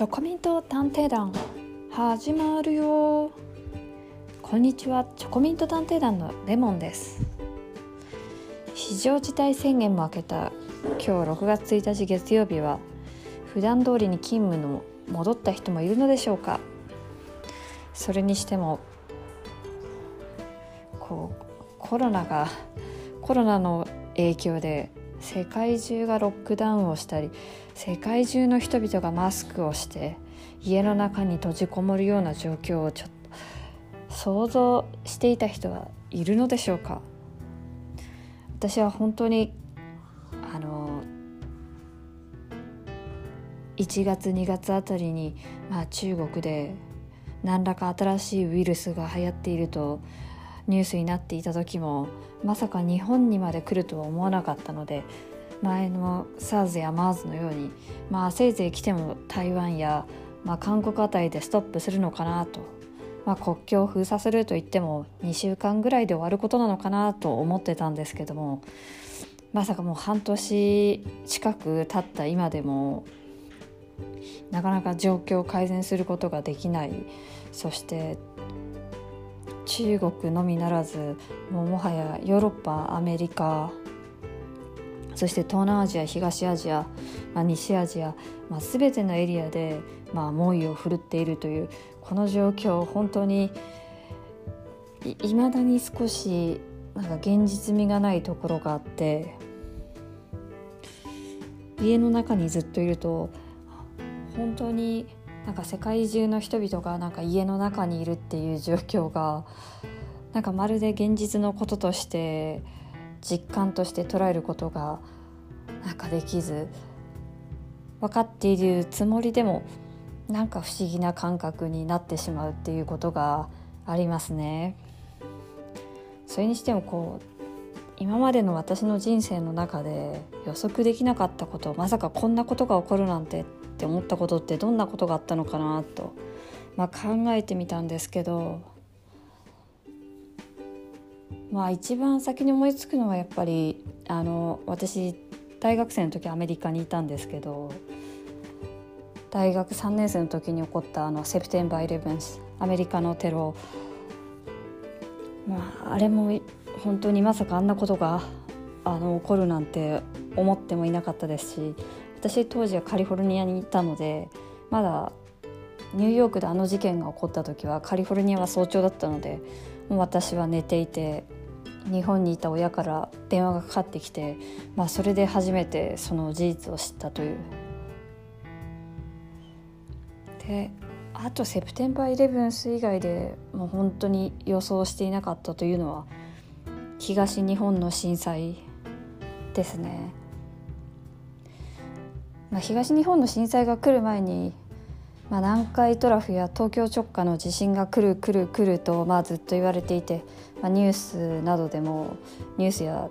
[0.00, 1.30] チョコミント探偵団
[1.90, 3.32] 始まるよ
[4.40, 7.20] こんにちはチョコミント探偵団のレモンです
[8.72, 10.52] 非常事態宣言も明けた
[10.92, 12.78] 今日6月1日月曜日は
[13.52, 14.82] 普段通りに勤務の
[15.12, 16.60] 戻った人もいるのでしょうか
[17.92, 18.80] それにしても
[20.98, 21.44] こう
[21.78, 22.48] コロナが
[23.20, 23.86] コロナの
[24.16, 24.90] 影響で
[25.20, 27.30] 世界中がロックダウンをしたり
[27.74, 30.16] 世界中の人々がマスクをして
[30.62, 33.08] 家の中に閉じこもるような状況をちょっ
[34.08, 37.00] と想像していた人はいるのでしょうか？
[38.58, 39.54] 私は本当に
[40.54, 41.02] あの
[43.76, 45.36] 1月2月あたりに、
[45.70, 46.74] まあ、中国で
[47.42, 50.00] 何らか新しいウイルスが流行っていると
[50.70, 52.08] ニュースになっていた時も
[52.44, 55.02] まさか日本にまで来るとは思わなかったので
[55.62, 57.70] 前の SARS や MERS のように
[58.10, 60.06] まあせいぜい来ても台湾や、
[60.44, 62.60] まあ、韓国あたりでストップするのかなと、
[63.26, 68.62] まあ、国境を封鎖するといっても2週間ぐらいで終わることなのかなと思ってたんですけども
[69.52, 73.04] まさかもう半年近く経った今でも
[74.50, 76.92] なかなか状況を改善することができない。
[77.52, 78.16] そして
[79.70, 81.16] 中国のみならず
[81.52, 83.70] もうもはやヨーロッパアメリカ
[85.14, 86.86] そして東南アジア東アジア、
[87.34, 88.16] まあ、西アジア、
[88.48, 89.78] まあ、全てのエリアで、
[90.12, 91.68] まあ、猛威を振るっているという
[92.00, 93.52] この状況本当に
[95.22, 96.60] いまだに少し
[96.96, 99.36] なんか現実味がないところがあって
[101.80, 103.30] 家の中にずっといると
[104.36, 105.06] 本当に
[105.46, 109.44] なんか世界中の人々がなんか家の中にいるっていう状況が
[110.32, 112.62] なんかまるで現実のこととして
[113.20, 115.00] 実感として捉えることが
[115.84, 116.68] なんかできず
[118.00, 119.62] 分かっているつもりでも
[120.28, 123.48] なんか不思議な感覚になってしまうっていうことが
[123.86, 124.76] ありますね。
[126.26, 127.40] それにしてもこう
[127.98, 133.44] 今までの私の人生の中で予測できなかったことまさかこんなことが起こるなんてっ
[133.80, 136.12] って思ったことってどんなことがあったのかなと、
[136.76, 138.60] まあ、考えてみたんですけど
[141.50, 145.14] まあ一番先に思いつくのはやっぱりあの私
[145.60, 147.72] 大学生の時アメリカにいたんですけど
[149.30, 153.54] 大学3年生の時に起こったあのセプテンバー11アメリカのテロ。
[155.48, 156.38] まああれも
[156.84, 158.20] 本当にまさかあんなことが
[158.84, 160.02] あの起こるなんて
[160.36, 161.74] 思ってもいなかったですし
[162.20, 164.28] 私当時はカリフォルニアにいたので
[164.68, 165.12] まだ
[165.94, 169.40] ニューヨークであの事件が起こった時はカリフォルニアは早朝だったので
[169.88, 171.24] もう私は寝ていて
[171.90, 174.36] 日本にいた親から電話がかかってきて、
[174.76, 177.38] まあ、それで初めてその事実を知ったという。
[180.46, 180.70] で
[181.14, 186.06] あとセプテンバーイレブンス以外でもう本当に予想していなかったというのは
[186.98, 188.56] 東日本の震災
[189.54, 190.19] ですね。
[192.50, 194.52] まあ、東日本の震災が来る前に、
[195.30, 200.24] まあ、南海トラフや東京直下の地震が来る来る来ると、まあ、ずっと言われていて、
[200.60, 202.16] まあ、ニュースなどでも
[202.58, 203.08] ニュースや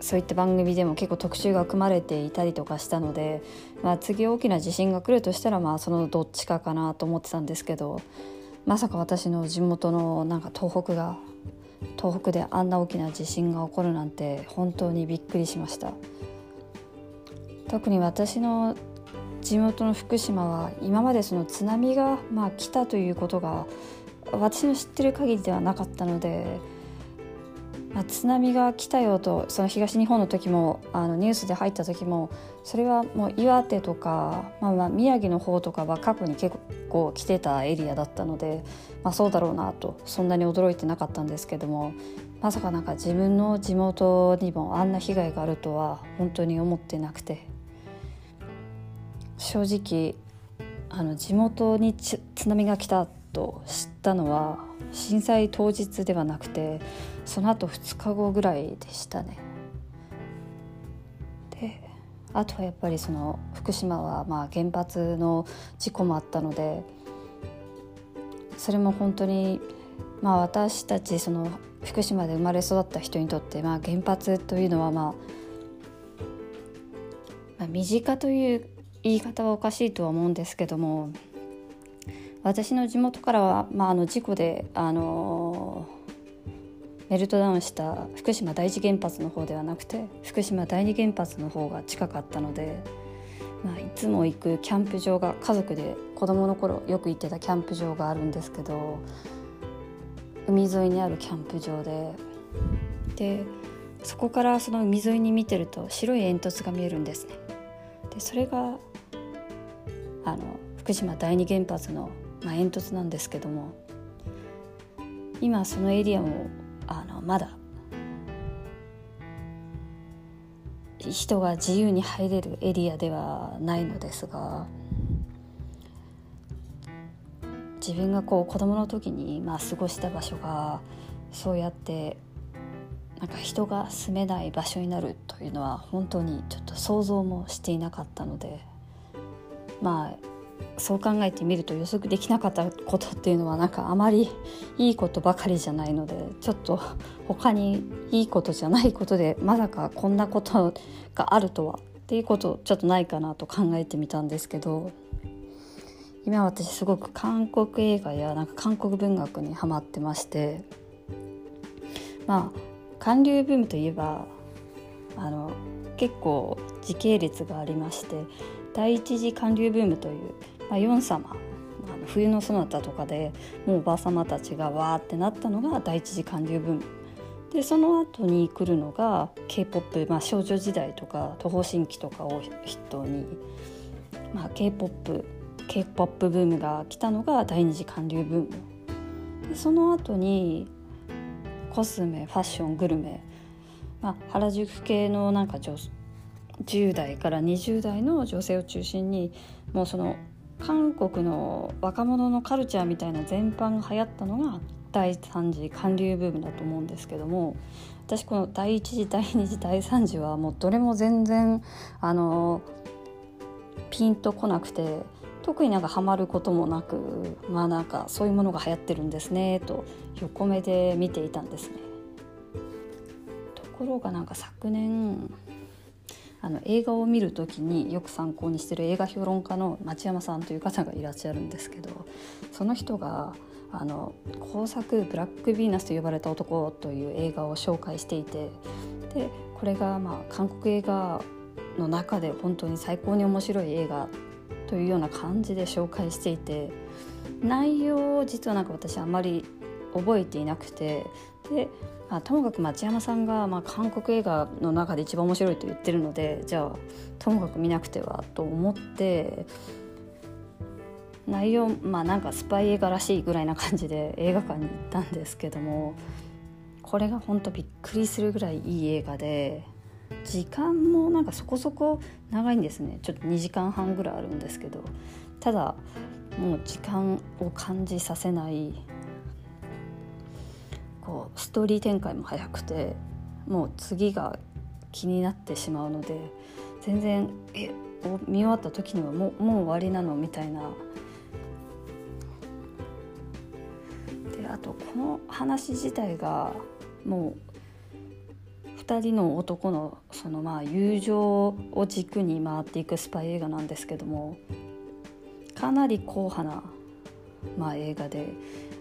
[0.00, 3.40] そういった番組でも結構特集が組まれていたりとかしたので、
[3.82, 8.02] まあ、次大きな地震が来るとしたらまあそのどっちかかなと思ってたんですけど
[8.66, 11.16] まさか私の地元のなんか東北が
[11.96, 15.92] 東北であんな大きな地震が起こるなんて本当にびっくりしました。
[17.68, 18.76] 特に私の
[19.40, 23.66] 地元の福島は今までその津波がまあ来たということが
[24.30, 26.58] 私の知ってる限りではなかったので、
[27.92, 32.30] まあ、津波が来たよとその東日本の時もあのニュースで入った時も
[32.64, 36.56] それはもう岩手とか、まあ、まあ宮城の方とかは過去に結
[36.88, 38.62] 構来てたエリアだったので、
[39.02, 41.92] まあ、そうだろうなとそんなに驚いてなかったんですけども
[42.42, 47.52] まさかなんか自分の地元にもあんな被害があるとは本当に思ってなくて。
[49.42, 50.14] 正直
[50.88, 54.58] あの地元に津波が来たと知ったのは
[54.92, 56.80] 震災当日ではなくて
[57.24, 59.36] その後2日後ぐらいでしたね。
[61.50, 61.80] で
[62.32, 65.44] あとはやっぱりその福島はまあ原発の
[65.78, 66.84] 事故もあったので
[68.56, 69.60] それも本当に
[70.20, 71.50] まあ私たちその
[71.82, 75.42] 福島で生まれ育った人にとってまあ原発というのはまあ
[77.58, 78.66] まあ、身近という
[79.04, 81.12] 言い方はおかしいとは思うんですけども
[82.42, 85.86] 私の地元からは、まあ、あの事故で、あの
[87.08, 92.82] メルトダウンした福島第一原発の方ではなくて福島第二原発の方が近かったので
[93.64, 98.98] まあ、いつも行くキャンプ場が家族で子供の頃よく行ってたキャンプ場があるんですけど
[100.46, 102.12] 海沿いにあるキャンプ場で
[103.16, 103.44] で
[104.02, 107.34] そこからその海沿いに見てると白い煙突が見えるんですね。
[108.12, 108.76] でそれが
[110.24, 112.10] あの福島第二原発の、
[112.44, 113.72] まあ、煙突なんですけども
[115.40, 116.46] 今そのエリアも
[116.86, 117.56] あのまだ
[120.98, 124.66] 人が自由に入れるエリアではないのですが
[127.86, 130.80] 自分がこう子供の時にまあ過ごした場所が
[131.32, 132.16] そうやって
[133.18, 138.60] なんか人が住めない場所になるというのは本当にちょっと想像もしていなかったので
[139.80, 140.32] まあ
[140.78, 144.30] そう考えてみると予測できなかったことっていうのはなんかあまり
[144.78, 146.80] いいことばかりじゃないのでちょっと
[147.26, 150.72] 他にいいことじゃないことでまさかこんなこと
[151.14, 154.92] があるとはっていうことちょっとないかなと考えてみたんですけど
[156.24, 160.62] 今私すごく韓国映画やなんか韓国文学にハマってまして
[162.26, 162.58] まあ
[162.98, 164.26] 韓流ブームといえば
[165.16, 165.52] あの
[165.96, 168.16] 結構時系列がありまして
[168.74, 170.34] 第一次韓流ブームという、
[170.70, 173.32] まあ、ヨン様あの冬のそなたとかで
[173.66, 176.82] もうおばあ様たちがわーってなったのが第一次韓流ブーム。
[177.52, 183.26] でその後に来るのが k p o p、まあ、少女時代とか東方神起とかを筆頭に、
[184.32, 185.22] まあ、k p o p
[185.72, 188.48] k p o p ブームが来たのが第二次韓流ブーム。
[189.48, 190.68] でその後に
[191.70, 193.24] コスメファッショングルメ、
[194.02, 195.74] まあ、原宿系のなんか女
[196.66, 199.32] 10代から20代の女性を中心に
[199.72, 200.16] もうその
[200.58, 204.60] 韓国の若者のカルチャーみたいな全般が流行ったのが
[204.92, 207.56] 第3次韓流ブームだと思うんですけども
[208.06, 211.62] 私この第1次第2次第3次はもうどれも全然
[212.02, 212.60] あの
[213.88, 215.00] ピンとこなくて
[215.42, 219.84] 特になんかハマることもなくまあなんかそういうものが流行ってるんですねと
[220.20, 221.76] 横目で見ていたんですね。
[223.54, 225.30] ところがなんか昨年
[226.40, 232.06] あの映画を見る時によく参考にしてる映画評論家の町山さんという方がいらっしゃるんですけど
[232.50, 233.34] その人が
[233.70, 234.12] あの
[234.52, 238.50] 工作「ブラック・ヴィーナスと呼ばれた男」という映画を紹介していて
[239.14, 241.22] でこれがまあ韓国映画
[241.78, 244.08] の中で本当に最高に面白い映画
[244.72, 246.70] というような感じで紹介していて
[247.42, 249.44] 内容を実はなんか私あんまり
[249.92, 251.04] 覚えていなくて
[251.50, 251.68] で
[252.08, 256.76] あともかく町山さんが、まあ、韓国映画の中で一番面白いと言ってるのでじゃあ
[257.18, 259.44] ともかく見なくてはと思って
[261.26, 265.92] 内容まあなんかスパイ映画らしいぐらいな感じで 映画館に行ったんですけども
[266.80, 269.64] これが本当びっくりするぐらいいい映画で
[270.24, 274.82] 時間もなんかそこそこ長いんですねちょっと2時間半ぐらいあるんですけど
[275.40, 275.74] ただ
[276.38, 278.74] もう時間を感じさせない
[281.02, 282.94] こうストーリー展開も早くて
[283.46, 284.38] もう次が
[284.92, 286.16] 気になってしまうので
[286.80, 287.70] 全然え
[288.26, 290.70] 見終わった時にはもうもう終わりなのみたいな。
[294.36, 296.52] であとこの話自体が
[297.04, 297.51] もう
[298.82, 304.36] 2人の男のそのまあ友情を軸に回っていくスパイ映画なんですけども
[305.54, 306.62] かなり硬派な、
[307.56, 308.30] まあ、映画で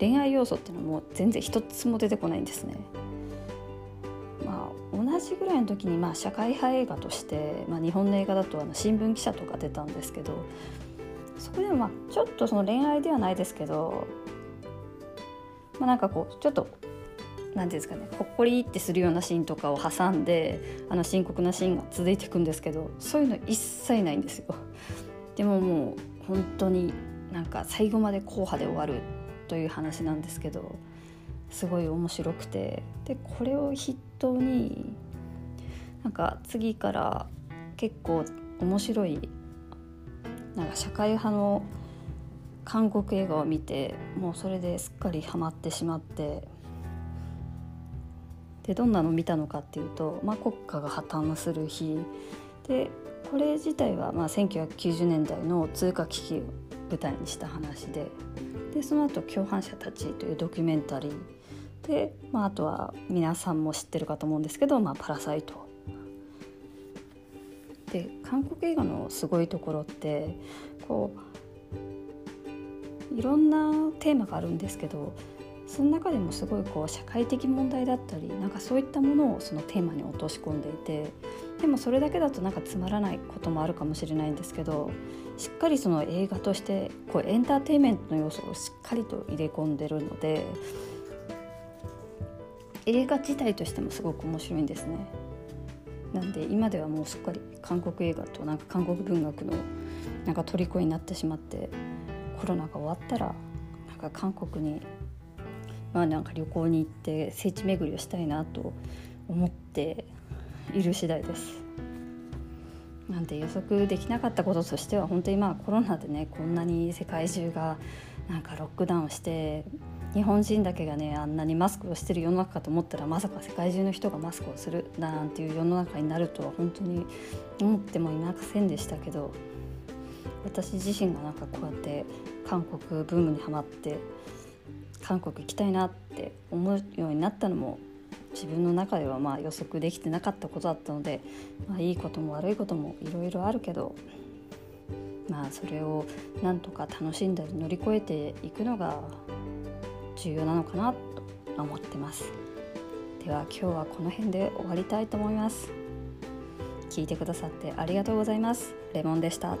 [0.00, 2.74] 恋愛要素っていうのはもう全然一つも出てこないんですね。
[4.44, 10.44] まあ、同じぐらいの時にまあ社会派映画として、まあ、日本の映画だとあの新聞記者とか出たんですけど
[11.38, 14.06] そこでもまあちょっとその恋愛ではないですけど、
[15.78, 16.66] まあ、なんかこうちょっと
[17.54, 24.54] 何て言うんですかねほっこりってするようなシーンとかを挟んであの深刻なシーンが続いていくんですけどそういうの一切ないんですよ。
[25.36, 26.92] でももう本当に
[27.32, 29.00] なんか最後まで硬派で終わる
[29.48, 30.76] という話なんですけど
[31.50, 34.94] すごい面白くてでこれを筆頭に
[36.02, 37.26] なんか次から
[37.76, 38.24] 結構
[38.60, 39.28] 面白い
[40.54, 41.62] なんか社会派の
[42.64, 46.48] 韓国映画を見てもうそれですっかりハマってしまって
[48.64, 51.98] でどんなの見たのかっていうと、まあ、国家が破綻する日。
[52.66, 52.90] で
[53.30, 56.42] これ自体はまあ1990年代の通貨危機を
[56.90, 58.10] 舞台にした話で。
[58.74, 61.12] でその後共犯者たち」というドキュメンタリー。
[61.86, 65.68] で、まあ、あとは皆さんも知ってるかと思うんですけど「まあ、パラサイト」
[67.92, 70.36] で韓国映画のすごいところって
[70.88, 71.14] こ
[73.12, 75.12] ういろんなテーマがあるんですけど
[75.74, 81.12] その中でもすごいこう社会的問題だったりなんかそういったものをそのテーマに落とし込んでいて
[81.60, 84.92] でもそれだけだとなんかつまらないこともあるかもしれないんですけど
[85.36, 90.46] しっかりその映画としてこうエンターテインメントの要素をしっかりと入れ込んでるので
[92.86, 94.96] 映画自体としてもすごく面白いんですね。
[96.12, 99.54] なんで今ではもうすっかり韓国映画となんか韓国文学の
[100.24, 101.68] なんか虜になってしまって
[102.40, 103.34] コロナが終わったら
[103.88, 104.80] なんか韓国に
[105.94, 108.74] まあなんか旅行に行って聖地巡りをしたいなと
[109.28, 110.04] 思って
[110.74, 111.62] いる次第です。
[113.08, 117.76] なんで予測できなかったこととしては本当にまあコロナでねこんなに世界中が
[118.28, 119.64] なんかロックダウンして
[120.14, 127.04] 日本人だけがねあんなにマスクをしてる世の中かと思ったらまさか世界中の人がマスクをするなんていう世の中になるとは本当に
[127.60, 129.32] 思ってもいませんでしたけど
[130.44, 132.04] 私自身がなんかこうやって
[132.48, 133.98] 韓国ブームにはまって
[135.06, 137.78] 韓国行きたいなって思うようになったのも
[138.32, 141.20] 自分の中ではまあ予測できてなかったことだったので、
[141.68, 143.94] まあ、いいことも悪いこともいろいろあるけど
[145.28, 146.04] まあそれを
[146.42, 148.98] なんとか楽しんだり乗り越えていくのが
[150.16, 152.24] 重要なのかなと思ってます。
[153.24, 155.70] では今日はこの辺で終わりたいと思います。
[156.90, 158.74] 聞いてくださってありがとうございます。
[158.92, 159.56] レモンでした。